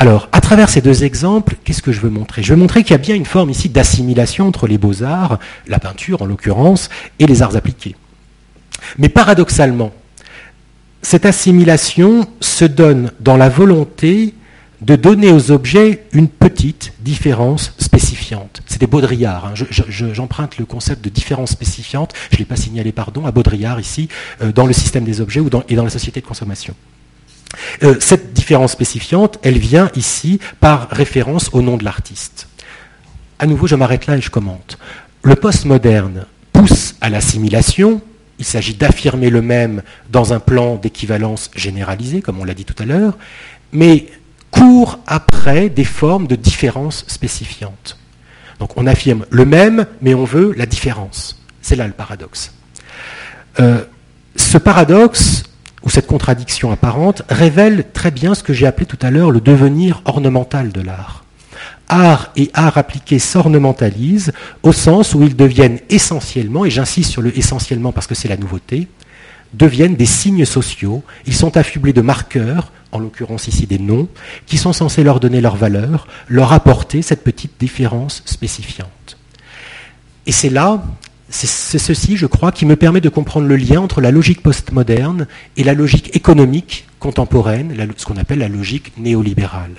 [0.00, 2.42] Alors, à travers ces deux exemples, qu'est-ce que je veux montrer?
[2.42, 5.78] Je veux montrer qu'il y a bien une forme ici d'assimilation entre les beaux-arts, la
[5.78, 6.88] peinture en l'occurrence,
[7.18, 7.96] et les arts appliqués.
[8.96, 9.92] Mais paradoxalement,
[11.02, 14.32] cette assimilation se donne dans la volonté
[14.80, 18.62] de donner aux objets une petite différence spécifiante.
[18.64, 19.48] C'était Baudrillard.
[19.48, 19.54] Hein.
[19.54, 24.08] J'emprunte le concept de différence spécifiante, je ne l'ai pas signalé, pardon, à Baudrillard ici,
[24.40, 26.74] euh, dans le système des objets et dans la société de consommation.
[27.82, 32.48] Euh, cette différence spécifiante, elle vient ici par référence au nom de l'artiste.
[33.38, 34.78] À nouveau, je m'arrête là et je commente.
[35.22, 38.00] Le postmoderne pousse à l'assimilation,
[38.38, 42.80] il s'agit d'affirmer le même dans un plan d'équivalence généralisé, comme on l'a dit tout
[42.82, 43.18] à l'heure,
[43.72, 44.06] mais
[44.50, 47.98] court après des formes de différence spécifiantes.
[48.58, 51.42] Donc on affirme le même, mais on veut la différence.
[51.62, 52.52] C'est là le paradoxe.
[53.58, 53.84] Euh,
[54.36, 55.44] ce paradoxe,
[55.82, 59.40] ou cette contradiction apparente, révèle très bien ce que j'ai appelé tout à l'heure le
[59.40, 61.24] devenir ornemental de l'art.
[61.88, 64.32] Art et art appliqué s'ornementalisent
[64.62, 68.36] au sens où ils deviennent essentiellement, et j'insiste sur le essentiellement parce que c'est la
[68.36, 68.88] nouveauté,
[69.54, 71.02] deviennent des signes sociaux.
[71.26, 74.08] Ils sont affublés de marqueurs, en l'occurrence ici des noms,
[74.46, 79.16] qui sont censés leur donner leur valeur, leur apporter cette petite différence spécifiante.
[80.26, 80.82] Et c'est là,
[81.30, 85.26] c'est ceci, je crois, qui me permet de comprendre le lien entre la logique postmoderne
[85.56, 89.74] et la logique économique contemporaine, ce qu'on appelle la logique néolibérale.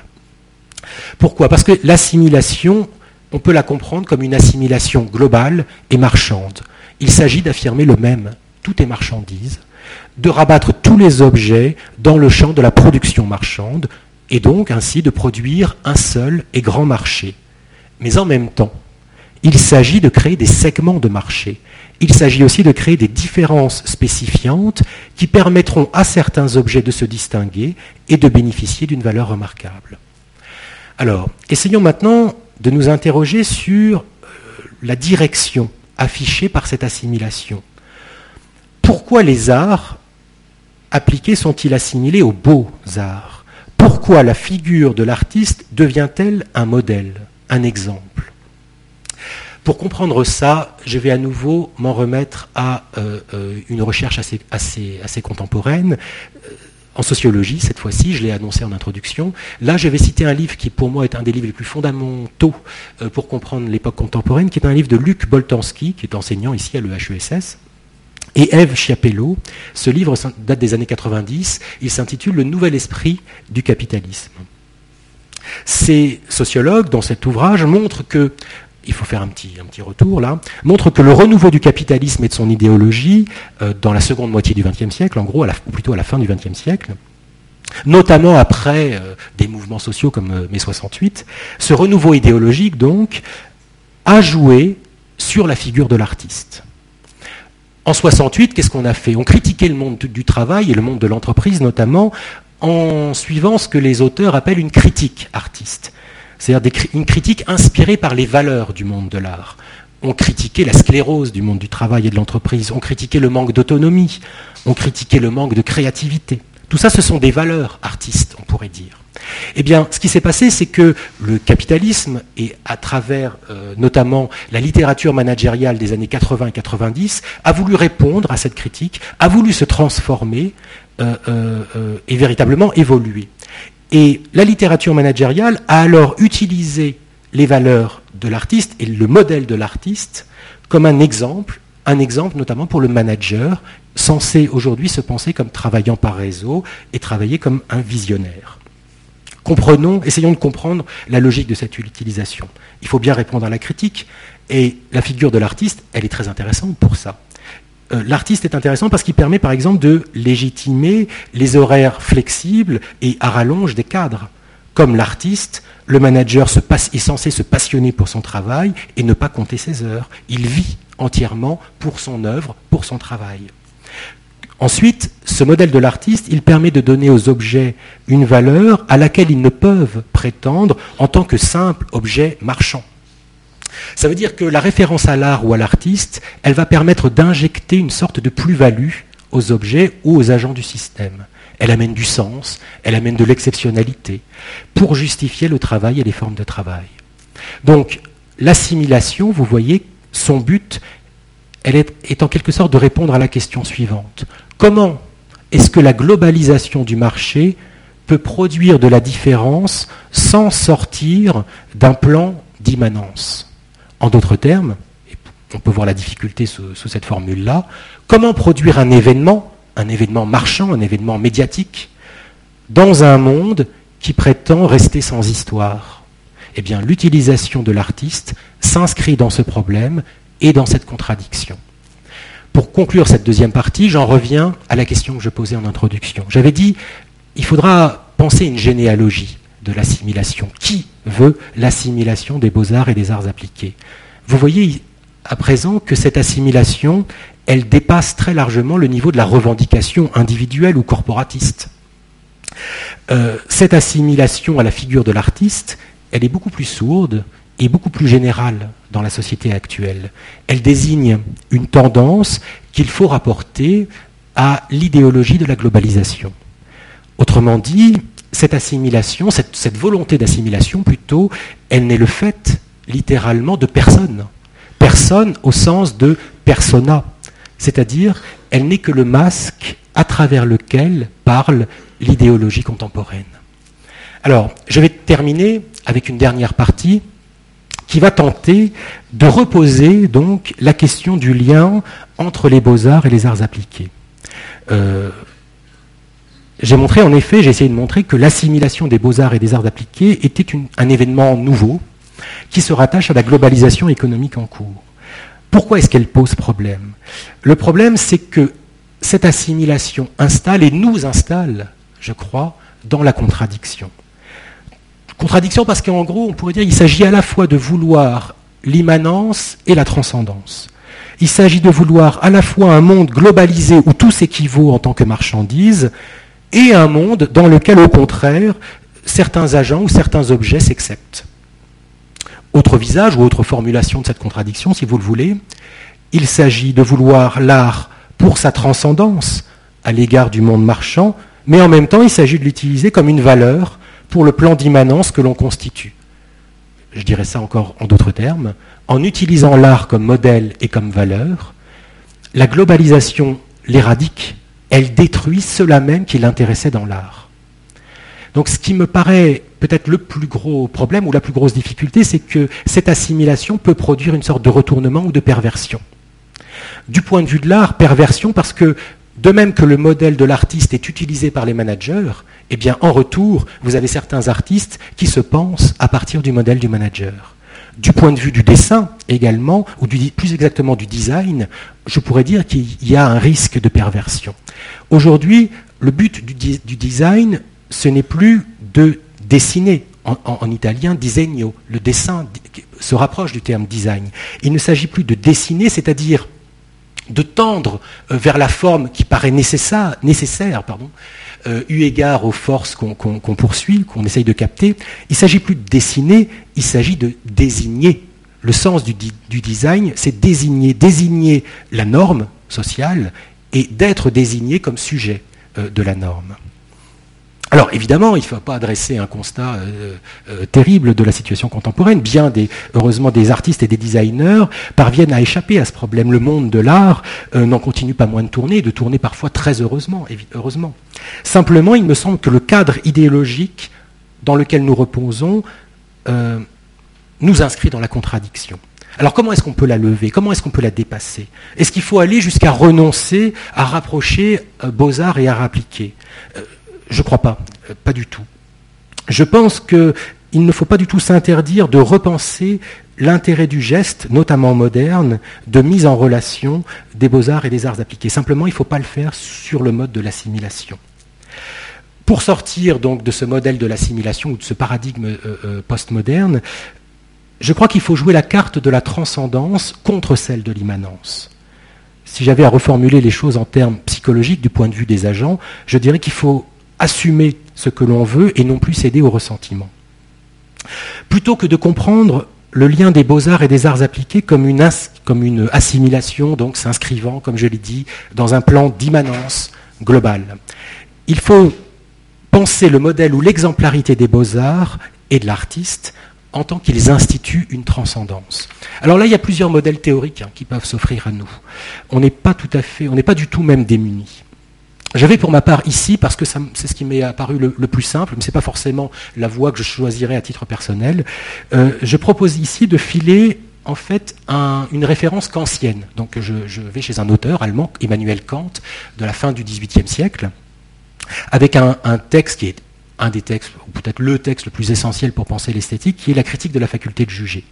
[1.19, 1.49] Pourquoi?
[1.49, 2.87] Parce que l'assimilation,
[3.31, 6.61] on peut la comprendre comme une assimilation globale et marchande.
[6.99, 8.31] Il s'agit d'affirmer le même,
[8.63, 9.59] tout est marchandise,
[10.17, 13.87] de rabattre tous les objets dans le champ de la production marchande,
[14.29, 17.35] et donc ainsi de produire un seul et grand marché.
[17.99, 18.71] Mais en même temps,
[19.43, 21.59] il s'agit de créer des segments de marché.
[21.99, 24.83] Il s'agit aussi de créer des différences spécifiantes
[25.15, 27.75] qui permettront à certains objets de se distinguer
[28.09, 29.97] et de bénéficier d'une valeur remarquable.
[30.97, 34.27] Alors, essayons maintenant de nous interroger sur euh,
[34.83, 37.63] la direction affichée par cette assimilation.
[38.81, 39.97] Pourquoi les arts
[40.91, 43.45] appliqués sont-ils assimilés aux beaux-arts
[43.77, 47.13] Pourquoi la figure de l'artiste devient-elle un modèle,
[47.49, 48.30] un exemple?
[49.63, 55.21] Pour comprendre ça, je vais à nouveau m'en remettre à euh, euh, une recherche assez,
[55.21, 55.97] contemporaine.
[56.35, 56.49] Euh,
[56.95, 59.33] en sociologie, cette fois-ci, je l'ai annoncé en introduction.
[59.61, 61.63] Là, je vais citer un livre qui, pour moi, est un des livres les plus
[61.63, 62.53] fondamentaux
[63.13, 66.75] pour comprendre l'époque contemporaine, qui est un livre de Luc Boltanski, qui est enseignant ici
[66.75, 67.59] à l'EHESS,
[68.35, 69.37] et Eve Chiapello.
[69.73, 71.59] Ce livre date des années 90.
[71.81, 74.33] Il s'intitule Le nouvel esprit du capitalisme.
[75.65, 78.33] Ces sociologues, dans cet ouvrage, montrent que
[78.85, 82.33] il faut faire un petit, retour là, montrent que le renouveau du capitalisme et de
[82.33, 83.25] son idéologie,
[83.61, 86.19] euh, dans la seconde moitié du XXe siècle, en gros, ou plutôt à la fin
[86.19, 86.95] du XXe siècle,
[87.85, 91.25] notamment après euh, des mouvements sociaux comme euh, mai 68,
[91.59, 93.21] ce renouveau idéologique, donc,
[94.05, 94.77] a joué
[95.17, 96.63] sur la figure de l'artiste.
[97.85, 99.15] En 68, qu'est-ce qu'on a fait?
[99.15, 102.11] On critiquait le monde du travail et le monde de l'entreprise notamment
[102.59, 105.93] en suivant ce que les auteurs appellent une critique artiste,
[106.41, 109.57] c'est-à-dire une critique inspirée par les valeurs du monde de l'art.
[110.01, 113.53] On critiquait la sclérose du monde du travail et de l'entreprise, on critiquait le manque
[113.53, 114.19] d'autonomie,
[114.65, 116.41] on critiquait le manque de créativité.
[116.67, 118.97] Tout ça, ce sont des valeurs artistes, on pourrait dire.
[119.55, 124.31] Eh bien, ce qui s'est passé, c'est que le capitalisme, et à travers euh, notamment
[124.51, 129.27] la littérature managériale des années 80 et 90, a voulu répondre à cette critique, a
[129.27, 130.53] voulu se transformer
[130.99, 133.27] euh, euh, et véritablement évoluer.
[133.91, 136.97] Et la littérature managériale a alors utilisé
[137.33, 140.27] les valeurs de l'artiste et le modèle de l'artiste
[140.69, 143.61] comme un exemple, un exemple notamment pour le manager,
[143.95, 146.63] censé aujourd'hui se penser comme travaillant par réseau
[146.93, 148.59] et travailler comme un visionnaire.
[149.43, 152.47] Comprenons, essayons de comprendre la logique de cette utilisation.
[152.81, 154.07] Il faut bien répondre à la critique,
[154.49, 157.19] et la figure de l'artiste, elle est très intéressante pour ça.
[157.93, 163.17] Euh, l'artiste est intéressant parce qu'il permet par exemple de légitimer les horaires flexibles et
[163.19, 164.29] à rallonge des cadres.
[164.73, 169.57] Comme l'artiste, le manager est censé se passionner pour son travail et ne pas compter
[169.57, 170.09] ses heures.
[170.29, 173.41] Il vit entièrement pour son œuvre, pour son travail.
[174.59, 177.75] Ensuite, ce modèle de l'artiste, il permet de donner aux objets
[178.07, 182.83] une valeur à laquelle ils ne peuvent prétendre en tant que simple objet marchand.
[183.95, 187.77] Ça veut dire que la référence à l'art ou à l'artiste, elle va permettre d'injecter
[187.77, 188.91] une sorte de plus-value
[189.31, 191.25] aux objets ou aux agents du système.
[191.59, 194.21] Elle amène du sens, elle amène de l'exceptionnalité,
[194.73, 196.85] pour justifier le travail et les formes de travail.
[197.63, 198.01] Donc,
[198.39, 200.81] l'assimilation, vous voyez, son but,
[201.63, 204.25] elle est, en quelque sorte de répondre à la question suivante.
[204.57, 204.99] Comment
[205.51, 207.57] est-ce que la globalisation du marché
[208.07, 211.43] peut produire de la différence sans sortir
[211.75, 213.50] d'un plan d'immanence?
[214.01, 214.75] En d'autres termes,
[215.53, 217.67] on peut voir la difficulté sous, cette formule-là,
[218.07, 221.89] comment produire un événement, un événement marchand, un événement médiatique,
[222.69, 223.67] dans un monde
[223.99, 226.03] qui prétend rester sans histoire?
[226.55, 230.01] Eh bien, l'utilisation de l'artiste s'inscrit dans ce problème
[230.41, 231.57] et dans cette contradiction.
[232.53, 236.25] Pour conclure cette deuxième partie, j'en reviens à la question que je posais en introduction.
[236.27, 236.75] J'avais dit,
[237.35, 240.49] il faudra penser une généalogie de l'assimilation.
[240.59, 243.75] Qui veut l'assimilation des beaux-arts et des arts appliqués
[244.27, 244.81] Vous voyez
[245.25, 247.05] à présent que cette assimilation,
[247.45, 251.69] elle dépasse très largement le niveau de la revendication individuelle ou corporatiste.
[253.11, 255.77] Euh, cette assimilation à la figure de l'artiste,
[256.11, 257.23] elle est beaucoup plus sourde
[257.59, 260.11] et beaucoup plus générale dans la société actuelle.
[260.47, 261.19] Elle désigne
[261.51, 262.41] une tendance
[262.71, 263.87] qu'il faut rapporter
[264.35, 266.33] à l'idéologie de la globalisation.
[267.17, 267.97] Autrement dit,
[268.31, 271.29] cette assimilation, cette, volonté d'assimilation plutôt,
[271.69, 274.25] elle n'est le fait littéralement de personne.
[274.79, 277.03] Personne au sens de persona,
[277.57, 281.67] c'est-à-dire elle n'est que le masque à travers lequel parle
[281.99, 283.23] l'idéologie contemporaine.
[284.23, 287.01] Alors, je vais terminer avec une dernière partie
[287.87, 288.71] qui va tenter
[289.13, 291.83] de reposer donc la question du lien
[292.17, 293.89] entre les beaux-arts et les arts appliqués.
[294.71, 295.09] Euh,
[296.61, 299.65] j'ai montré en effet, j'ai essayé de montrer que l'assimilation des beaux-arts et des arts
[299.65, 300.45] appliqués était
[300.77, 301.81] un événement nouveau
[302.49, 304.83] qui se rattache à la globalisation économique en cours.
[305.49, 306.91] Pourquoi est-ce qu'elle pose problème?
[307.41, 308.53] Le problème, c'est que
[309.01, 311.71] cette assimilation installe et nous installe
[312.01, 313.89] je crois, dans la contradiction.
[315.17, 318.35] Contradiction parce qu'en gros, on pourrait dire qu'il s'agit à la fois de vouloir
[318.65, 320.67] l'immanence et la transcendance.
[321.21, 324.93] Il s'agit de vouloir à la fois un monde globalisé où tout s'équivaut en tant
[324.93, 325.91] que marchandise
[326.53, 328.53] et un monde dans lequel, au contraire,
[329.05, 331.25] certains agents ou certains objets s'acceptent.
[332.53, 335.37] Autre visage ou autre formulation de cette contradiction, si vous le voulez,
[336.11, 339.45] il s'agit de vouloir l'art pour sa transcendance
[339.83, 341.15] à l'égard du monde marchand,
[341.47, 345.11] mais en même temps, il s'agit de l'utiliser comme une valeur pour le plan d'immanence
[345.11, 345.93] que l'on constitue.
[346.93, 348.53] Je dirais ça encore en d'autres termes.
[348.87, 351.53] En utilisant l'art comme modèle et comme valeur,
[352.33, 354.35] la globalisation l'éradique,
[354.71, 357.29] elle détruit cela même qui l'intéressait dans l'art.
[358.33, 362.03] Donc ce qui me paraît peut-être le plus gros problème ou la plus grosse difficulté,
[362.03, 365.81] c'est que cette assimilation peut produire une sorte de retournement ou de perversion.
[366.87, 368.75] Du point de vue de l'art, perversion parce que
[369.17, 372.11] de même que le modèle de l'artiste est utilisé par les managers,
[372.49, 376.59] eh bien, en retour, vous avez certains artistes qui se pensent à partir du modèle
[376.59, 377.35] du manager.
[377.77, 381.47] Du point de vue du dessin également, ou plus exactement du design,
[381.87, 384.35] je pourrais dire qu'il y a un risque de perversion.
[384.89, 389.85] Aujourd'hui, le but du, design, ce n'est plus de dessiner.
[390.03, 392.27] En, en, italien, disegno, le dessin
[392.79, 394.09] se rapproche du terme design.
[394.41, 396.27] Il ne s'agit plus de dessiner, c'est-à-dire
[397.09, 397.79] de tendre
[398.11, 400.63] euh, vers la forme qui paraît nécessaire,
[401.47, 402.95] euh, eu égard aux forces qu'on
[403.35, 404.75] poursuit, qu'on essaye de capter.
[405.09, 408.03] Il ne s'agit plus de dessiner, il s'agit de désigner.
[408.41, 408.93] Le sens du,
[409.41, 413.13] design, c'est désigner, désigner la norme sociale
[413.53, 415.21] et d'être désigné comme sujet
[415.57, 416.35] euh, de la norme.
[417.53, 419.95] Alors évidemment, il ne faut pas adresser un constat euh,
[420.29, 421.99] euh, terrible de la situation contemporaine.
[421.99, 422.31] Bien
[422.73, 424.45] heureusement, des artistes et des designers
[424.77, 426.13] parviennent à échapper à ce problème.
[426.13, 427.03] Le monde de l'art
[427.35, 430.73] euh, n'en continue pas moins de tourner, de tourner parfois très heureusement, heureusement.
[431.23, 433.69] Simplement, il me semble que le cadre idéologique
[434.23, 435.43] dans lequel nous reposons
[437.19, 438.57] nous inscrit dans la contradiction.
[438.97, 440.09] Alors comment est-ce qu'on peut la lever?
[440.09, 441.27] Comment est-ce qu'on peut la dépasser?
[441.57, 445.93] Est-ce qu'il faut aller jusqu'à renoncer à rapprocher beaux-arts et arts appliqués
[446.91, 448.21] je ne crois pas, euh, pas du tout.
[449.07, 449.93] Je pense qu'il
[450.33, 452.59] ne faut pas du tout s'interdire de repenser
[452.97, 458.09] l'intérêt du geste, notamment moderne, de mise en relation des beaux-arts et des arts appliqués.
[458.09, 460.77] Simplement, il ne faut pas le faire sur le mode de l'assimilation.
[462.05, 466.41] Pour sortir donc de ce modèle de l'assimilation ou de ce paradigme euh, euh, postmoderne,
[467.39, 471.31] je crois qu'il faut jouer la carte de la transcendance contre celle de l'immanence.
[472.05, 475.39] Si j'avais à reformuler les choses en termes psychologiques du point de vue des agents,
[475.65, 476.45] je dirais qu'il faut
[476.81, 479.69] assumer ce que l'on veut et non plus céder au ressentiment.
[481.09, 486.35] Plutôt que de comprendre le lien des beaux-arts et des arts appliqués comme une, assimilation,
[486.35, 489.51] donc s'inscrivant, comme je l'ai dit, dans un plan d'immanence
[489.83, 490.37] globale.
[491.07, 491.53] Il faut
[492.31, 495.93] penser le modèle ou l'exemplarité des beaux-arts et de l'artiste
[496.33, 498.49] en tant qu'ils instituent une transcendance.
[498.81, 501.29] Alors là, il y a plusieurs modèles théoriques hein, qui peuvent s'offrir à nous.
[501.89, 504.23] On n'est pas tout à fait, on n'est pas du tout même démunis.
[504.93, 507.81] Je vais pour ma part ici, parce que c'est ce qui m'est apparu le, plus
[507.81, 511.05] simple, mais ce n'est pas forcément la voie que je choisirais à titre personnel.
[511.53, 515.85] Euh, je propose ici de filer en fait une référence kantienne.
[515.95, 518.51] Donc je, vais chez un auteur allemand, Emmanuel Kant,
[518.97, 520.29] de la fin du XVIIIe siècle,
[521.31, 521.75] avec un,
[522.09, 522.61] texte qui est
[522.99, 526.15] un des textes, ou peut-être le texte le plus essentiel pour penser l'esthétique, qui est
[526.15, 527.43] la critique de la faculté de juger.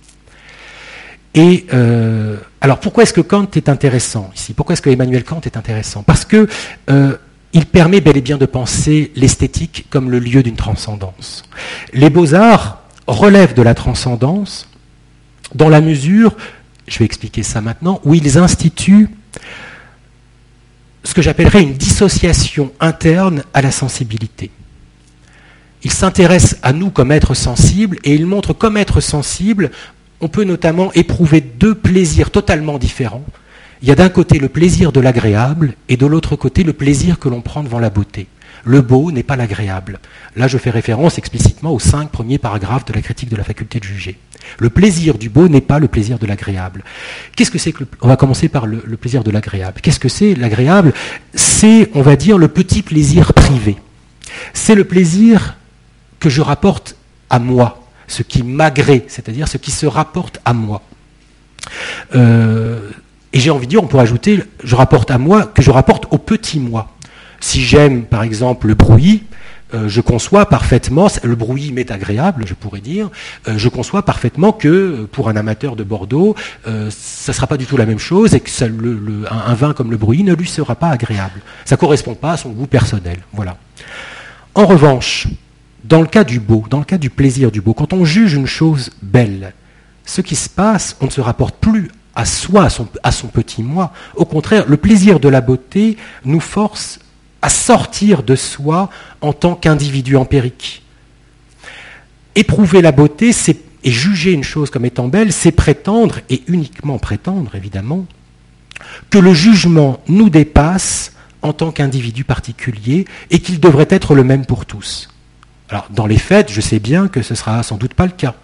[1.35, 4.53] Et euh, alors pourquoi est-ce que Kant est intéressant ici?
[4.53, 6.01] Pourquoi est-ce que Emmanuel Kant est intéressant?
[6.01, 6.47] Parce que
[6.89, 7.17] euh,
[7.53, 11.43] il permet bel et bien de penser l'esthétique comme le lieu d'une transcendance.
[11.93, 14.67] Les beaux-arts relèvent de la transcendance
[15.55, 16.35] dans la mesure,
[16.87, 19.09] je vais expliquer ça maintenant, où ils instituent
[21.03, 24.51] ce que j'appellerais une dissociation interne à la sensibilité.
[25.83, 29.71] Ils s'intéressent à nous comme êtres sensibles et ils montrent comme être sensible,
[30.21, 33.23] on peut notamment éprouver deux plaisirs totalement différents
[33.81, 37.19] il y a d'un côté le plaisir de l'agréable et de l'autre côté le plaisir
[37.19, 38.27] que l'on prend devant la beauté.
[38.65, 39.99] Le beau n'est pas l'agréable.
[40.35, 43.79] Là, je fais référence explicitement aux cinq premiers paragraphes de la critique de la faculté
[43.79, 44.19] de juger.
[44.57, 46.83] Le plaisir du beau n'est pas le plaisir de l'agréable.
[47.35, 49.79] Qu'est-ce que c'est que On va commencer par le, le plaisir de l'agréable.
[49.81, 50.93] Qu'est-ce que c'est l'agréable?
[51.33, 53.77] C'est, on va dire, le petit plaisir privé.
[54.53, 55.55] C'est le plaisir
[56.19, 56.95] que je rapporte
[57.29, 60.81] à moi, ce qui m'agrée, c'est-à-dire ce qui se rapporte à moi.
[62.15, 62.89] Euh,
[63.33, 66.05] et j'ai envie de dire, on peut ajouter, je rapporte à moi que je rapporte
[66.11, 66.95] au petit moi.
[67.39, 69.23] Si j'aime, par exemple, le bruit,
[69.73, 73.09] euh, je conçois parfaitement, le bruit m'est agréable, je pourrais dire,
[73.47, 76.89] euh, je conçois parfaitement que euh, pour un amateur de Bordeaux, ça ne
[77.33, 78.49] sera pas du tout la même chose et que
[79.31, 81.41] un, vin comme le bruit ne lui sera pas agréable.
[81.65, 83.19] Ça ne correspond pas à son goût personnel.
[83.33, 83.57] Voilà.
[84.55, 85.27] En revanche,
[85.83, 88.33] dans le cas du beau, dans le cas du plaisir du beau, quand on juge
[88.33, 89.53] une chose belle,
[90.03, 92.67] ce qui se passe, on ne se rapporte plus à soi,
[93.03, 93.93] à son, petit moi.
[94.15, 95.95] Au contraire, le plaisir de la beauté
[96.25, 96.99] nous force
[97.41, 98.89] à sortir de soi
[99.21, 100.83] en tant qu'individu empirique.
[102.35, 103.31] Éprouver la beauté
[103.85, 108.05] et juger une chose comme étant belle, c'est prétendre, et uniquement prétendre évidemment,
[109.09, 114.45] que le jugement nous dépasse en tant qu'individu particulier et qu'il devrait être le même
[114.45, 115.07] pour tous.
[115.69, 118.11] Alors, dans les faits, je sais bien que ce ne sera sans doute pas le
[118.11, 118.35] cas.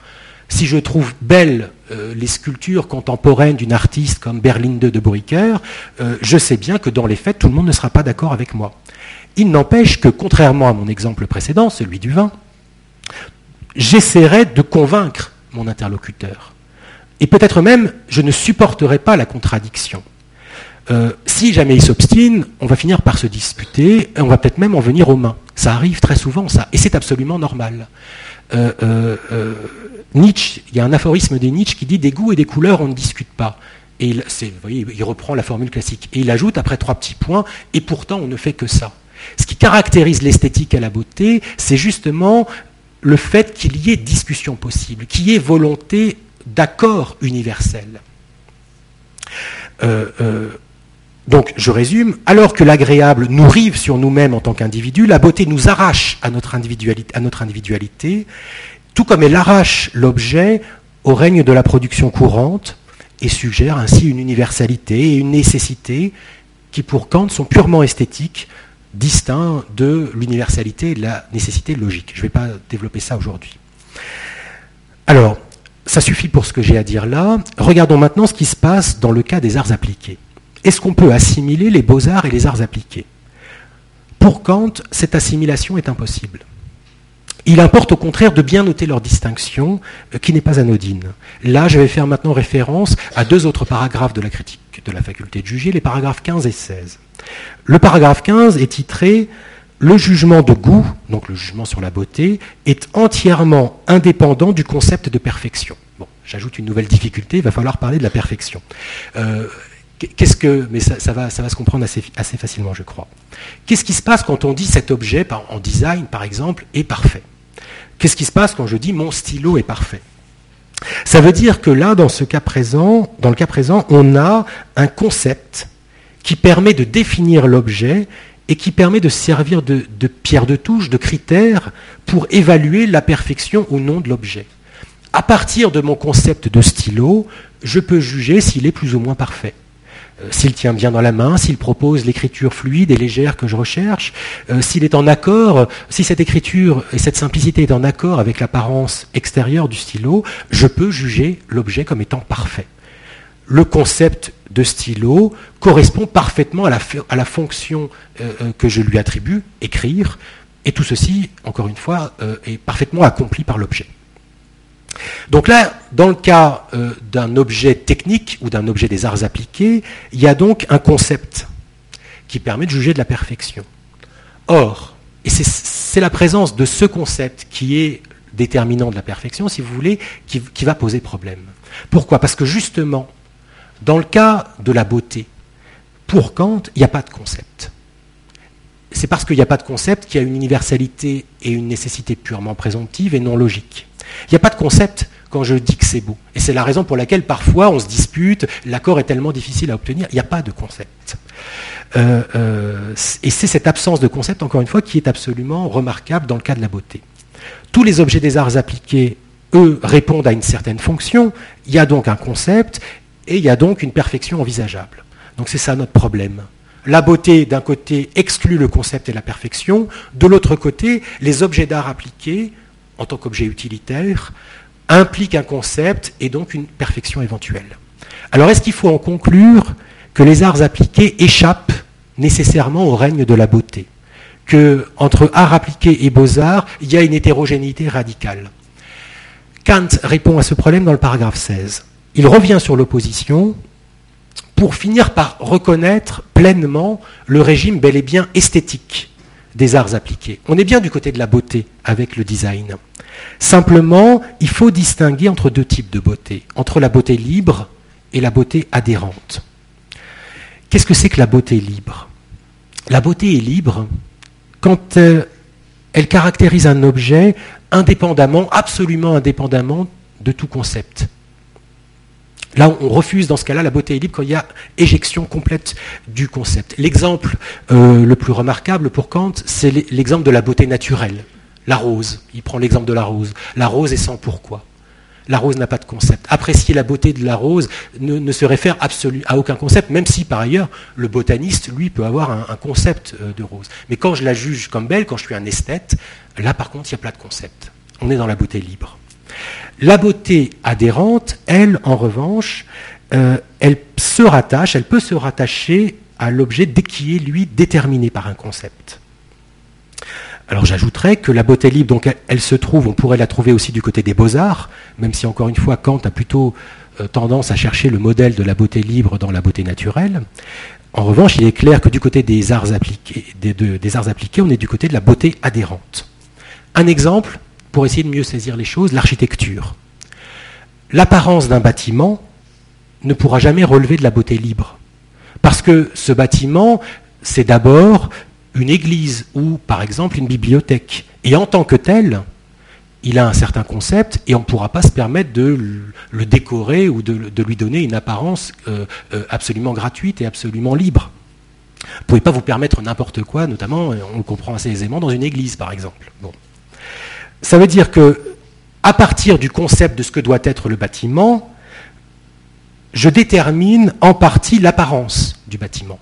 [0.49, 5.57] Si je trouve belles euh, les sculptures contemporaines d'une artiste comme Berlinde de Bruycker,
[6.01, 8.33] euh, je sais bien que dans les faits, tout le monde ne sera pas d'accord
[8.33, 8.73] avec moi.
[9.37, 12.31] Il n'empêche que, contrairement à mon exemple précédent, celui du vin,
[13.75, 16.53] j'essaierai de convaincre mon interlocuteur.
[17.19, 20.03] Et peut-être même, je ne supporterai pas la contradiction.
[20.91, 24.59] Euh, si jamais il s'obstine, on va finir par se disputer, et on va peut-être
[24.59, 25.35] même en venir aux mains.
[25.55, 27.87] Ça arrive très souvent, ça, et c'est absolument normal.
[30.15, 32.81] Nietzsche, il y a un aphorisme de Nietzsche qui dit des goûts et des couleurs,
[32.81, 33.60] on ne discute pas.
[34.00, 36.10] Et il, reprend la formule classique.
[36.13, 38.93] Et il ajoute après trois petits points, et pourtant on ne fait que ça.
[39.38, 42.48] Ce qui caractérise l'esthétique à la beauté, c'est justement
[43.01, 48.01] le fait qu'il y ait discussion possible, qu'il y ait volonté d'accord universel.
[49.84, 50.50] Euh, euh,
[51.27, 55.48] donc, je résume, alors que l'agréable nous rive sur nous-mêmes en tant qu'individus, la beauté
[55.48, 58.27] nous arrache à notre individualité
[58.95, 60.61] tout comme elle arrache l'objet
[61.03, 62.77] au règne de la production courante
[63.21, 66.13] et suggère ainsi une universalité et une nécessité
[66.71, 68.47] qui pour Kant sont purement esthétiques,
[68.93, 72.11] distincts de l'universalité et de la nécessité logique.
[72.13, 73.57] Je ne vais pas développer ça aujourd'hui.
[75.07, 75.37] Alors,
[75.85, 77.39] ça suffit pour ce que j'ai à dire là.
[77.57, 80.17] Regardons maintenant ce qui se passe dans le cas des arts appliqués.
[80.63, 83.05] Est-ce qu'on peut assimiler les beaux-arts et les arts appliqués?
[84.17, 86.39] Pour Kant, cette assimilation est impossible.
[87.47, 89.79] Il importe au contraire de bien noter leur distinction,
[90.13, 91.03] euh, qui n'est pas anodine.
[91.43, 95.01] Là, je vais faire maintenant référence à deux autres paragraphes de la critique de la
[95.01, 96.99] faculté de juger, les paragraphes 15 et 16.
[97.65, 99.29] Le paragraphe 15 est titré
[99.79, 105.09] Le jugement de goût, donc le jugement sur la beauté, est entièrement indépendant du concept
[105.09, 105.75] de perfection.
[105.99, 108.61] Bon, j'ajoute une nouvelle difficulté, il va falloir parler de la perfection.
[109.15, 109.47] Euh,
[109.99, 113.07] qu'est-ce que, mais ça, va, ça va se comprendre assez, assez facilement, je crois.
[113.65, 117.23] Qu'est-ce qui se passe quand on dit cet objet, en design par exemple, est parfait?
[117.97, 120.01] Qu'est-ce qui se passe quand je dis mon stylo est parfait?
[121.05, 124.45] Ça veut dire que là, dans ce cas présent, dans le cas présent, on a
[124.75, 125.69] un concept
[126.23, 128.07] qui permet de définir l'objet
[128.47, 131.71] et qui permet de servir de, de pierre de touche, de critère
[132.05, 134.45] pour évaluer la perfection ou non de l'objet.
[135.13, 137.25] À partir de mon concept de stylo,
[137.63, 139.53] je peux juger s'il est plus ou moins parfait.
[140.22, 143.55] Euh, s'il tient bien dans la main, s'il propose l'écriture fluide et légère que je
[143.55, 144.13] recherche,
[144.50, 148.39] euh, s'il est en accord, si cette écriture et cette simplicité est en accord avec
[148.39, 152.67] l'apparence extérieure du stylo, je peux juger l'objet comme étant parfait.
[153.48, 160.17] le concept de stylo correspond parfaitement à la, fonction euh, que je lui attribue, écrire,
[160.63, 162.15] et tout ceci, encore une fois,
[162.48, 163.86] est parfaitement accompli par l'objet.
[165.29, 166.67] Donc là, dans le cas
[167.11, 171.47] d'un objet technique ou d'un objet des arts appliqués, il y a donc un concept
[172.27, 173.63] qui permet de juger de la perfection.
[174.47, 178.01] Or, et c'est la présence de ce concept qui est
[178.33, 181.39] déterminant de la perfection, si vous voulez, qui, qui va poser problème.
[181.89, 182.19] Pourquoi?
[182.19, 183.07] Parce que justement,
[183.81, 185.25] dans le cas de la beauté,
[186.07, 187.71] pour Kant, il n'y a pas de concept.
[188.91, 191.67] C'est parce qu'il n'y a pas de concept qu'il y a une universalité et une
[191.67, 193.87] nécessité purement présomptive et non logique.
[194.27, 196.17] Il n'y a pas de concept quand je dis que c'est beau.
[196.33, 199.75] Et c'est la raison pour laquelle parfois on se dispute, l'accord est tellement difficile à
[199.75, 201.17] obtenir, il n'y a pas de concept.
[201.97, 202.93] Euh, euh,
[203.24, 206.41] et c'est cette absence de concept, encore une fois, qui est absolument remarquable dans le
[206.41, 207.01] cas de la beauté.
[207.71, 209.17] Tous les objets des arts appliqués,
[209.53, 211.33] eux, répondent à une certaine fonction,
[211.67, 212.81] il y a donc un concept,
[213.27, 215.03] et il y a donc une perfection envisageable.
[215.38, 216.43] Donc c'est ça notre problème.
[216.85, 219.88] La beauté, d'un côté, exclut le concept et la perfection.
[220.13, 222.53] De l'autre côté, les objets d'art appliqués,
[222.97, 224.33] en tant qu'objets utilitaires,
[224.87, 227.77] impliquent un concept et donc une perfection éventuelle.
[228.31, 229.73] Alors est-ce qu'il faut en conclure
[230.13, 231.73] que les arts appliqués échappent
[232.17, 233.87] nécessairement au règne de la beauté?
[234.45, 238.51] Que entre art appliqué et beaux-arts, il y a une hétérogénéité radicale?
[239.65, 241.85] Kant répond à ce problème dans le paragraphe 16
[242.15, 243.55] il revient sur l'opposition
[244.55, 249.11] pour finir par reconnaître pleinement le régime bel et bien esthétique
[249.55, 250.39] des arts appliqués.
[250.47, 252.75] On est bien du côté de la beauté avec le design.
[253.39, 257.69] Simplement, il faut distinguer entre deux types de beauté, entre la beauté libre
[258.13, 259.43] et la beauté adhérente.
[260.69, 262.09] Qu'est-ce que c'est que la beauté libre?
[262.89, 263.88] La beauté est libre
[264.59, 265.24] quand euh,
[265.93, 267.35] elle caractérise un objet
[267.71, 269.88] indépendamment, absolument indépendamment
[270.21, 271.07] de tout concept.
[272.57, 274.45] Là, on refuse dans ce cas-là la beauté libre quand il y a
[274.77, 275.75] éjection complète
[276.07, 276.75] du concept.
[276.77, 277.35] L'exemple
[277.71, 281.25] euh, le plus remarquable pour Kant, c'est l'exemple de la beauté naturelle.
[281.67, 283.33] La rose, il prend l'exemple de la rose.
[283.55, 284.63] La rose est sans pourquoi.
[285.27, 286.25] La rose n'a pas de concept.
[286.29, 287.67] Apprécier la beauté de la rose
[287.99, 292.32] ne, se réfère à aucun concept, même si par ailleurs le botaniste, lui, peut avoir
[292.32, 293.67] un, un, concept euh, de rose.
[293.89, 295.95] Mais quand je la juge comme belle, quand je suis un esthète,
[296.38, 297.71] là par contre, il n'y a pas de concept.
[298.01, 298.99] On est dans la beauté libre.
[299.81, 302.65] La beauté adhérente, elle, en revanche,
[303.13, 308.09] euh, elle se rattache, elle peut se rattacher à l'objet dès qu'il est, lui, déterminé
[308.09, 308.99] par un concept.
[310.47, 313.71] Alors j'ajouterais que la beauté libre, donc elle, se trouve, on pourrait la trouver aussi
[313.71, 316.53] du côté des beaux-arts, même si encore une fois Kant a plutôt
[317.01, 320.21] euh, tendance à chercher le modèle de la beauté libre dans la beauté naturelle.
[320.93, 324.49] En revanche, il est clair que du côté des arts appliqués, des arts appliqués on
[324.49, 326.07] est du côté de la beauté adhérente.
[326.75, 327.39] Un exemple,
[327.75, 329.75] pour essayer de mieux saisir les choses, l'architecture.
[330.93, 332.21] L'apparence d'un bâtiment
[333.03, 334.77] ne pourra jamais relever de la beauté libre.
[335.41, 336.79] Parce que ce bâtiment,
[337.21, 338.11] c'est d'abord
[338.53, 341.03] une église ou, par exemple, une bibliothèque.
[341.25, 342.21] Et en tant que tel,
[343.03, 345.59] il a un certain concept et on ne pourra pas se permettre de
[346.11, 351.11] le décorer ou de, lui donner une apparence euh, euh, absolument gratuite et absolument libre.
[351.81, 355.09] Vous ne pouvez pas vous permettre n'importe quoi, notamment, on le comprend assez aisément, dans
[355.09, 356.09] une église, par exemple.
[357.41, 358.21] Ça veut dire que,
[358.84, 361.54] à partir du concept de ce que doit être le bâtiment,
[362.93, 366.00] je détermine en partie l'apparence du bâtiment.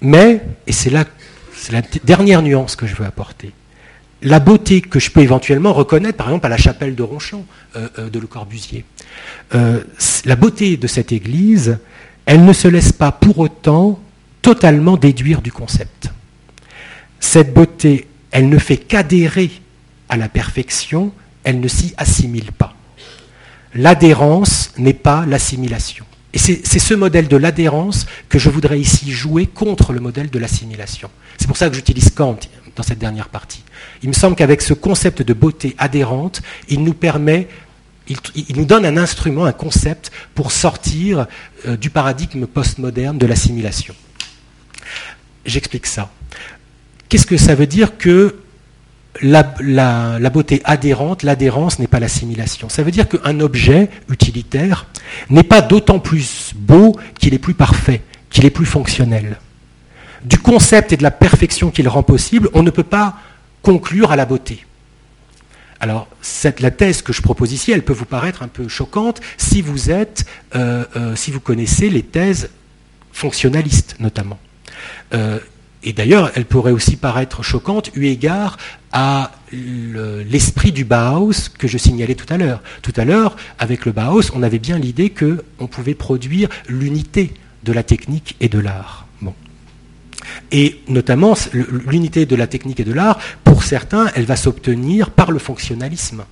[0.00, 1.04] Mais, et c'est là,
[1.70, 3.52] la dernière nuance que je veux apporter,
[4.22, 7.44] la beauté que je peux éventuellement reconnaître, par exemple, à la chapelle de Ronchamp
[7.76, 8.84] euh, euh, de Le Corbusier,
[9.54, 9.82] euh,
[10.24, 11.78] la beauté de cette église,
[12.24, 14.00] elle ne se laisse pas pour autant
[14.42, 16.08] totalement déduire du concept.
[17.20, 19.50] Cette beauté, elle ne fait qu'adhérer
[20.08, 21.12] à la perfection,
[21.44, 22.74] elle ne s'y assimile pas.
[23.74, 26.04] L'adhérence n'est pas l'assimilation.
[26.32, 30.38] Et c'est ce modèle de l'adhérence que je voudrais ici jouer contre le modèle de
[30.38, 31.10] l'assimilation.
[31.38, 32.38] C'est pour ça que j'utilise Kant
[32.74, 33.62] dans cette dernière partie.
[34.02, 37.48] Il me semble qu'avec ce concept de beauté adhérente, il nous permet,
[38.06, 38.18] il,
[38.54, 41.26] nous donne un instrument, un concept pour sortir
[41.66, 43.94] euh, du paradigme postmoderne de l'assimilation.
[45.46, 46.10] J'explique ça.
[47.08, 48.36] Qu'est-ce que ça veut dire que
[49.22, 52.68] la, beauté adhérente, l'adhérence n'est pas l'assimilation.
[52.68, 54.86] Ça veut dire qu'un objet utilitaire
[55.30, 59.38] n'est pas d'autant plus beau qu'il est plus parfait, qu'il est plus fonctionnel.
[60.24, 63.16] Du concept et de la perfection qu'il rend possible, on ne peut pas
[63.62, 64.64] conclure à la beauté.
[65.80, 66.08] Alors,
[66.60, 69.90] la thèse que je propose ici, elle peut vous paraître un peu choquante si vous
[69.90, 70.24] êtes,
[70.54, 72.50] euh, euh, si vous connaissez les thèses
[73.12, 74.38] fonctionnalistes notamment.
[75.14, 75.38] Euh,
[75.86, 78.58] et d'ailleurs, elle pourrait aussi paraître choquante eu égard
[78.90, 82.60] à l'esprit du Bauhaus que je signalais tout à l'heure.
[82.82, 87.72] Tout à l'heure, avec le Bauhaus, on avait bien l'idée qu'on pouvait produire l'unité de
[87.72, 89.06] la technique et de l'art.
[89.22, 89.32] Bon.
[90.50, 95.30] Et notamment, l'unité de la technique et de l'art, pour certains, elle va s'obtenir par
[95.30, 96.24] le fonctionnalisme.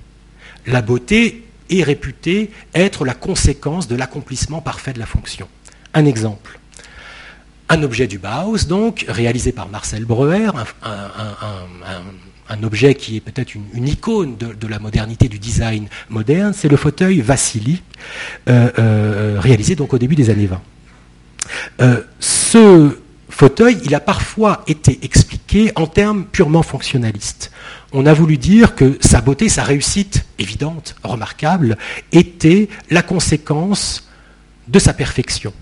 [0.66, 5.46] La beauté est réputée être la conséquence de l'accomplissement parfait de la fonction.
[5.94, 6.58] Un exemple.
[7.74, 10.48] Un objet du Bauhaus, donc, réalisé par Marcel Breuer,
[12.48, 16.76] un, objet qui est peut-être une, icône de, la modernité du design moderne, c'est le
[16.76, 17.82] fauteuil Vassili,
[18.48, 20.62] euh, euh, réalisé donc au début des années 20.
[21.80, 22.96] Euh, ce
[23.28, 27.50] fauteuil, il a parfois été expliqué en termes purement fonctionnalistes.
[27.92, 31.76] On a voulu dire que sa beauté, sa réussite évidente, remarquable,
[32.12, 34.08] était la conséquence
[34.68, 35.52] de sa perfection.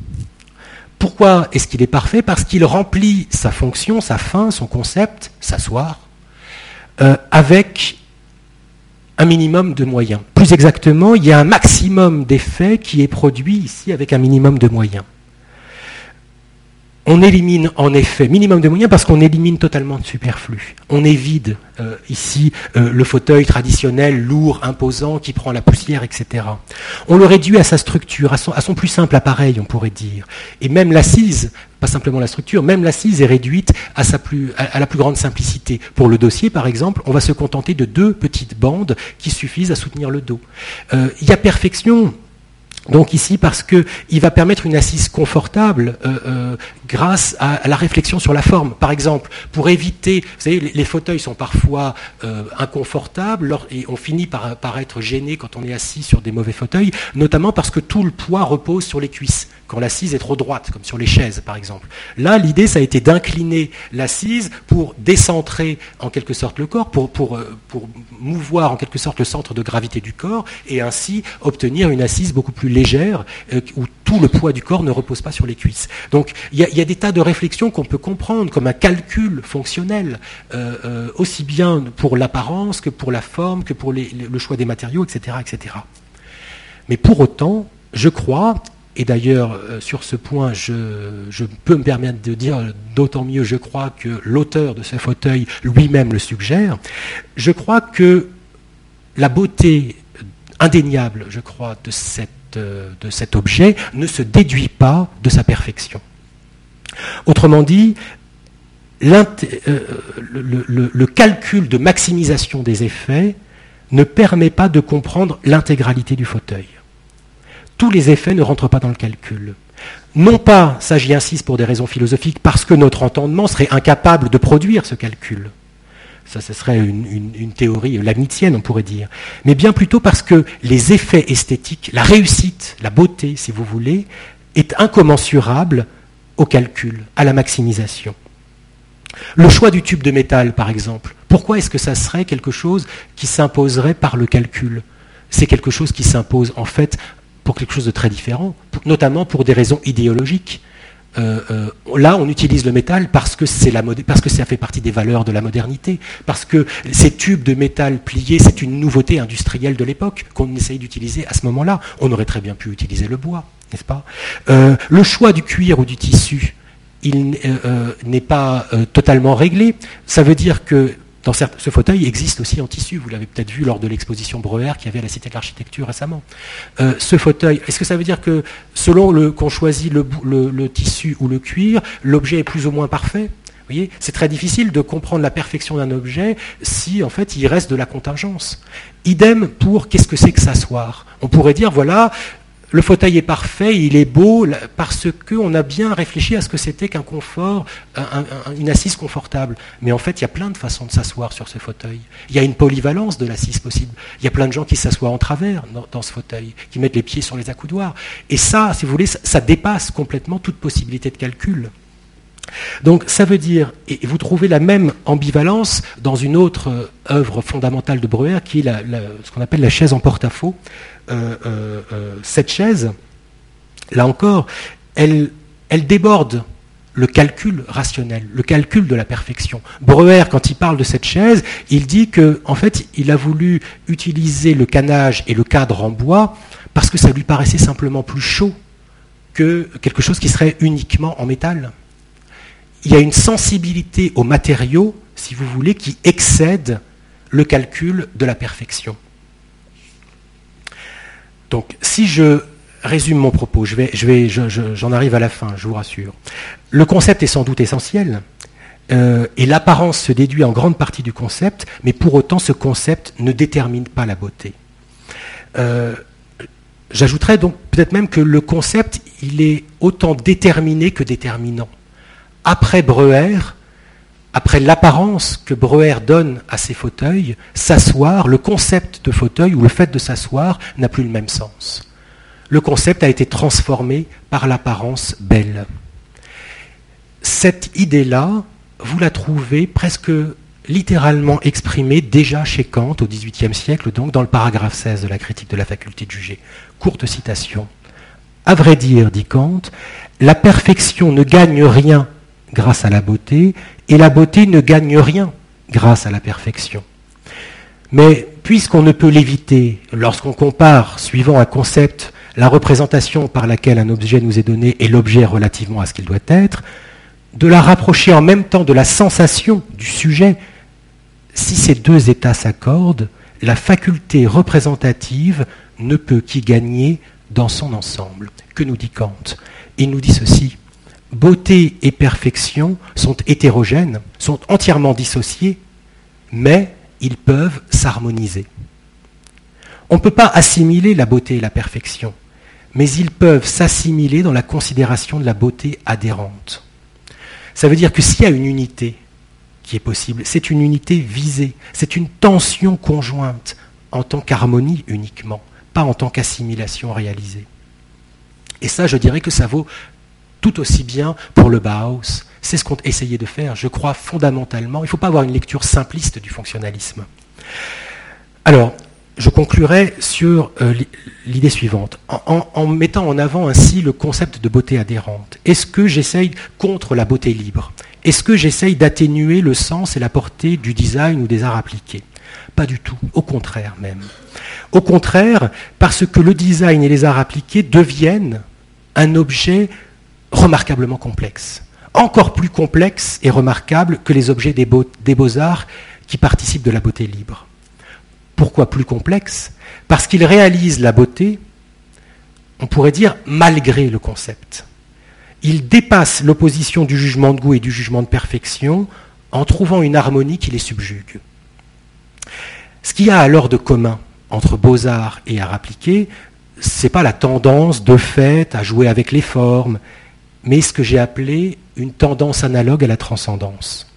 [0.98, 2.22] Pourquoi est-ce qu'il est parfait?
[2.22, 6.00] Parce qu'il remplit sa fonction, sa fin, son concept, s'asseoir,
[7.00, 7.98] euh, avec
[9.18, 10.20] un minimum de moyens.
[10.35, 14.59] Plus exactement, il y a un maximum d'effets qui est produit ici avec un minimum
[14.59, 15.05] de moyens
[17.06, 20.76] on élimine en effet minimum de moyens parce qu'on élimine totalement de superflu.
[20.88, 26.44] On évite euh, ici euh, le fauteuil traditionnel, lourd, imposant, qui prend la poussière, etc.
[27.08, 30.26] On le réduit à sa structure, à son, plus simple appareil, on pourrait dire.
[30.60, 34.86] Et même l'assise, pas simplement la structure, même l'assise est réduite à, sa plus, la
[34.86, 35.80] plus grande simplicité.
[35.94, 39.72] Pour le dossier, par exemple, on va se contenter de deux petites bandes qui suffisent
[39.72, 40.40] à soutenir le dos.
[40.94, 42.14] Euh, il y a perfection
[42.88, 46.56] donc ici, parce qu'il va permettre une assise confortable euh, euh,
[46.88, 48.74] grâce à, la réflexion sur la forme.
[48.74, 54.26] Par exemple, pour éviter, vous savez, les, fauteuils sont parfois euh, inconfortables et on finit
[54.26, 57.78] par, par, être gêné quand on est assis sur des mauvais fauteuils, notamment parce que
[57.80, 61.06] tout le poids repose sur les cuisses, quand l'assise est trop droite, comme sur les
[61.06, 61.88] chaises par exemple.
[62.18, 67.11] Là, l'idée, ça a été d'incliner l'assise pour décentrer en quelque sorte le corps, pour,
[67.11, 67.88] pour
[68.20, 72.35] mouvoir en quelque sorte le centre de gravité du corps et ainsi obtenir une assise
[72.35, 75.54] beaucoup plus légère, euh, où tout le poids du corps ne repose pas sur les
[75.54, 75.88] cuisses.
[76.11, 80.20] Donc il y, a des tas de réflexions qu'on peut comprendre comme un calcul fonctionnel,
[80.52, 84.66] euh, euh, aussi bien pour l'apparence que pour la forme, que pour le choix des
[84.66, 85.76] matériaux, etc., etc.
[86.90, 88.62] Mais pour autant, je crois,
[88.96, 93.90] et d'ailleurs, sur ce point, je, peux me permettre de dire d'autant mieux, je crois
[93.90, 96.78] que l'auteur de ce fauteuil lui-même le suggère,
[97.37, 98.28] je crois que
[99.16, 99.96] la beauté
[100.61, 101.90] indéniable, je crois, de
[102.55, 106.02] de cet objet ne se déduit pas de sa perfection.
[107.26, 107.94] Autrement dit,
[109.05, 109.24] euh,
[110.31, 113.35] le, calcul de maximisation des effets
[113.90, 116.66] ne permet pas de comprendre l'intégralité du fauteuil.
[117.78, 119.54] Tous les effets ne rentrent pas dans le calcul.
[120.14, 124.28] Non pas, ça j'y insiste pour des raisons philosophiques, parce que notre entendement serait incapable
[124.28, 125.50] de produire ce calcul.
[126.24, 129.08] Ça, ce serait une, théorie lamitienne, on pourrait dire.
[129.44, 134.06] Mais bien plutôt parce que les effets esthétiques, la réussite, la beauté, si vous voulez,
[134.54, 135.87] est incommensurable
[136.37, 138.14] au calcul, à la maximisation.
[139.35, 142.87] Le choix du tube de métal, par exemple, pourquoi est-ce que ça serait quelque chose
[143.14, 144.82] qui s'imposerait par le calcul?
[145.28, 146.96] C'est quelque chose qui s'impose en fait
[147.44, 148.55] pour quelque chose de très différent,
[148.87, 150.61] notamment pour des raisons idéologiques.
[151.18, 153.44] Euh, euh, là, on utilise le métal parce que,
[154.02, 157.55] parce que ça fait partie des valeurs de la modernité, parce que ces tubes de
[157.55, 161.81] métal pliés, c'est une nouveauté industrielle de l'époque qu'on essaye d'utiliser à ce moment-là.
[162.00, 164.05] On aurait très bien pu utiliser le bois, n'est-ce pas?
[164.48, 166.55] Euh, Le choix du cuir ou du tissu,
[167.02, 167.37] il
[168.07, 169.74] n'est pas totalement réglé.
[170.07, 172.98] Ça veut dire que ce fauteuil existe aussi en tissu.
[172.98, 175.87] Vous l'avez peut-être vu lors de l'exposition Breuer qui avait à la Cité de l'Architecture
[175.87, 176.22] récemment.
[176.80, 178.42] Euh, ce fauteuil, est-ce que ça veut dire que
[178.74, 183.30] selon qu'on choisit le, tissu ou le cuir, l'objet est plus ou moins parfait?
[184.00, 187.76] C'est très difficile de comprendre la perfection d'un objet si en fait il reste de
[187.76, 188.61] la contingence.
[189.04, 191.06] Idem pour qu'est-ce que c'est que s'asseoir?
[191.22, 192.12] On pourrait dire voilà,
[192.72, 196.56] le fauteuil est parfait, il est beau, parce qu'on a bien réfléchi à ce que
[196.56, 197.66] c'était qu'un confort,
[198.58, 199.56] une assise confortable.
[199.82, 202.00] Mais en fait, il y a plein de façons de s'asseoir sur ce fauteuil.
[202.30, 203.92] Il y a une polyvalence de l'assise possible.
[204.20, 206.96] Il y a plein de gens qui s'assoient en travers dans, ce fauteuil, qui mettent
[206.96, 207.94] les pieds sur les accoudoirs.
[208.30, 211.70] Et ça, si vous voulez, ça, dépasse complètement toute possibilité de calcul.
[212.83, 217.40] Donc ça veut dire, et vous trouvez la même ambivalence dans une autre euh, œuvre
[217.40, 218.64] fondamentale de Breuer, qui est
[219.24, 220.55] ce qu'on appelle la chaise en porte-à-faux,
[221.11, 222.92] euh, euh, cette chaise,
[223.90, 224.46] là encore,
[224.94, 225.31] elle,
[225.68, 226.44] elle déborde
[226.94, 229.62] le calcul rationnel, le calcul de la perfection.
[229.81, 233.61] Breuer, quand il parle de cette chaise, il dit que, en fait, il a voulu
[233.88, 236.37] utiliser le canage et le cadre en bois
[236.74, 238.52] parce que ça lui paraissait simplement plus chaud
[239.33, 241.72] que quelque chose qui serait uniquement en métal.
[242.84, 246.80] Il y a une sensibilité aux matériaux, si vous voulez, qui excède
[247.30, 248.96] le calcul de la perfection.
[251.50, 252.40] Donc, si je
[252.82, 256.12] résume mon propos, je vais, je vais, j'en arrive à la fin, je vous rassure.
[256.70, 258.22] Le concept est sans doute essentiel,
[258.90, 263.14] euh, et l'apparence se déduit en grande partie du concept, mais pour autant, ce concept
[263.18, 264.52] ne détermine pas la beauté.
[265.58, 265.94] Euh,
[266.90, 271.68] j'ajouterais donc peut-être même que le concept, il est autant déterminé que déterminant.
[272.44, 273.38] Après Breuer,
[274.35, 279.68] après l'apparence que Breuer donne à ses fauteuils, s'asseoir, le concept de fauteuil ou le
[279.68, 281.88] fait de s'asseoir n'a plus le même sens.
[282.48, 285.66] Le concept a été transformé par l'apparence belle.
[287.22, 288.44] Cette idée-là,
[288.81, 290.11] vous la trouvez presque
[290.68, 295.18] littéralement exprimée déjà chez Kant au XVIIIe siècle, donc dans le paragraphe 16 de la
[295.18, 296.38] critique de la faculté de juger.
[296.78, 297.68] Courte citation.
[298.46, 299.62] À vrai dire, dit Kant,
[300.20, 302.09] la perfection ne gagne rien
[302.52, 303.54] grâce à la beauté,
[303.88, 305.32] et la beauté ne gagne rien
[305.70, 306.82] grâce à la perfection.
[307.90, 313.90] Mais puisqu'on ne peut l'éviter lorsqu'on compare, suivant un concept, la représentation par laquelle un
[313.90, 316.62] objet nous est donné et l'objet relativement à ce qu'il doit être,
[317.34, 320.36] de la rapprocher en même temps de la sensation du sujet,
[321.34, 323.08] si ces deux états s'accordent,
[323.40, 325.46] la faculté représentative
[325.78, 328.30] ne peut qu'y gagner dans son ensemble.
[328.54, 329.36] Que nous dit Kant?
[329.78, 330.56] Il nous dit ceci
[331.12, 335.59] beauté et perfection sont hétérogènes, sont entièrement dissociés,
[336.33, 338.46] mais ils peuvent s'harmoniser.
[339.90, 342.14] On ne peut pas assimiler la beauté et la perfection,
[342.75, 346.64] mais ils peuvent s'assimiler dans la considération de la beauté adhérente.
[347.55, 348.96] Ça veut dire que s'il y a une unité
[349.62, 353.57] qui est possible, c'est une unité visée, c'est une tension conjointe
[353.90, 355.42] en tant qu'harmonie uniquement,
[355.75, 357.46] pas en tant qu'assimilation réalisée.
[358.62, 359.66] Et ça, je dirais que ça vaut
[360.42, 362.24] tout aussi bien pour le Bauhaus.
[362.42, 364.81] C'est ce qu'ont essayé de faire, je crois, fondamentalement.
[364.81, 367.05] Il ne faut pas avoir une lecture simpliste du fonctionnalisme.
[368.44, 368.74] Alors,
[369.18, 370.74] je conclurai sur euh,
[371.26, 375.38] l'idée suivante, en, mettant en avant ainsi le concept de beauté adhérente.
[375.44, 377.72] Est-ce que j'essaye contre la beauté libre?
[378.05, 382.02] Est-ce que j'essaye d'atténuer le sens et la portée du design ou des arts appliqués?
[382.57, 384.02] Pas du tout, au contraire même.
[384.72, 388.40] Au contraire, parce que le design et les arts appliqués deviennent
[388.96, 389.68] un objet
[390.32, 391.62] remarquablement complexe,
[391.94, 394.64] encore plus complexe et remarquable que les objets des,
[395.14, 395.66] beaux-arts
[396.06, 397.46] qui participent de la beauté libre.
[398.34, 399.52] Pourquoi plus complexe?
[399.88, 401.38] Parce qu'ils réalisent la beauté,
[402.60, 404.64] on pourrait dire, malgré le concept.
[405.42, 408.86] Ils dépassent l'opposition du jugement de goût et du jugement de perfection
[409.32, 411.18] en trouvant une harmonie qui les subjugue.
[412.82, 413.98] Ce qu'il y a alors de commun
[414.30, 416.08] entre beaux-arts et arts appliqués,
[416.60, 419.78] ce n'est pas la tendance de fait à jouer avec les formes
[420.44, 423.90] mais ce que j'ai appelé une tendance analogue à la transcendance.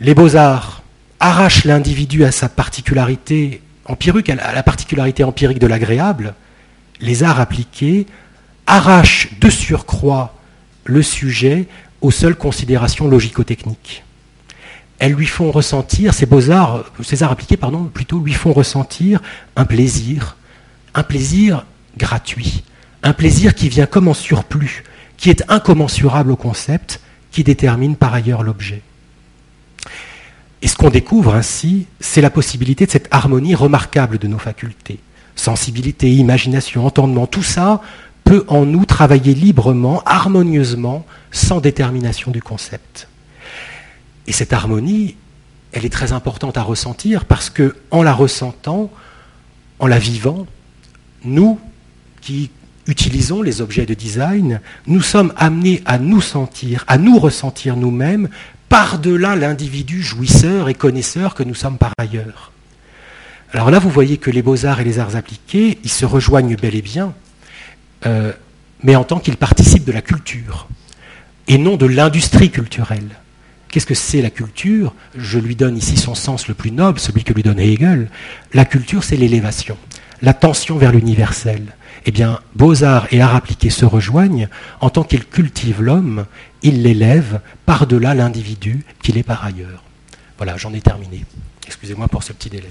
[0.00, 0.82] Les beaux-arts
[1.18, 6.34] arrachent l'individu à sa particularité empirique, à la particularité empirique de l'agréable.
[7.00, 8.06] Les arts appliqués
[8.66, 10.34] arrachent de surcroît
[10.84, 11.66] le sujet
[12.00, 14.04] aux seules considérations logico-techniques.
[14.98, 19.20] Elles lui font ressentir, ces beaux-arts, ces arts appliqués, pardon, plutôt, lui font ressentir
[19.56, 20.36] un plaisir,
[20.94, 21.64] un plaisir
[21.96, 22.64] gratuit,
[23.02, 24.84] un plaisir qui vient comme en surplus,
[25.20, 28.82] qui est incommensurable au concept, qui détermine par ailleurs l'objet.
[30.62, 34.98] Et ce qu'on découvre ainsi, c'est la possibilité de cette harmonie remarquable de nos facultés.
[35.36, 37.82] Sensibilité, imagination, entendement, tout ça
[38.24, 43.06] peut en nous travailler librement, harmonieusement, sans détermination du concept.
[44.26, 45.16] Et cette harmonie,
[45.72, 48.90] elle est très importante à ressentir parce que, en la ressentant,
[49.78, 50.46] en la vivant,
[51.24, 51.58] nous
[52.22, 52.50] qui
[52.86, 58.28] utilisons les objets de design, nous sommes amenés à nous sentir, à nous ressentir nous-mêmes
[58.68, 62.52] par-delà l'individu jouisseur et connaisseur que nous sommes par ailleurs.
[63.52, 66.76] Alors là, vous voyez que les beaux-arts et les arts appliqués, ils se rejoignent bel
[66.76, 67.12] et bien,
[68.06, 68.32] euh,
[68.82, 70.68] mais en tant qu'ils participent de la culture,
[71.48, 73.08] et non de l'industrie culturelle.
[73.68, 74.94] Qu'est-ce que c'est la culture?
[75.16, 78.08] Je lui donne ici son sens le plus noble, celui que lui donne Hegel.
[78.54, 79.76] La culture, c'est l'élévation,
[80.22, 81.74] la tension vers l'universel
[82.06, 84.48] eh bien, beaux-arts et arts appliqués se rejoignent
[84.80, 86.26] en tant qu'ils cultivent l'homme,
[86.62, 89.82] ils l'élèvent par-delà l'individu qu'il est par ailleurs.
[90.36, 91.24] Voilà, j'en ai terminé.
[91.66, 92.70] Excusez-moi pour ce petit délai.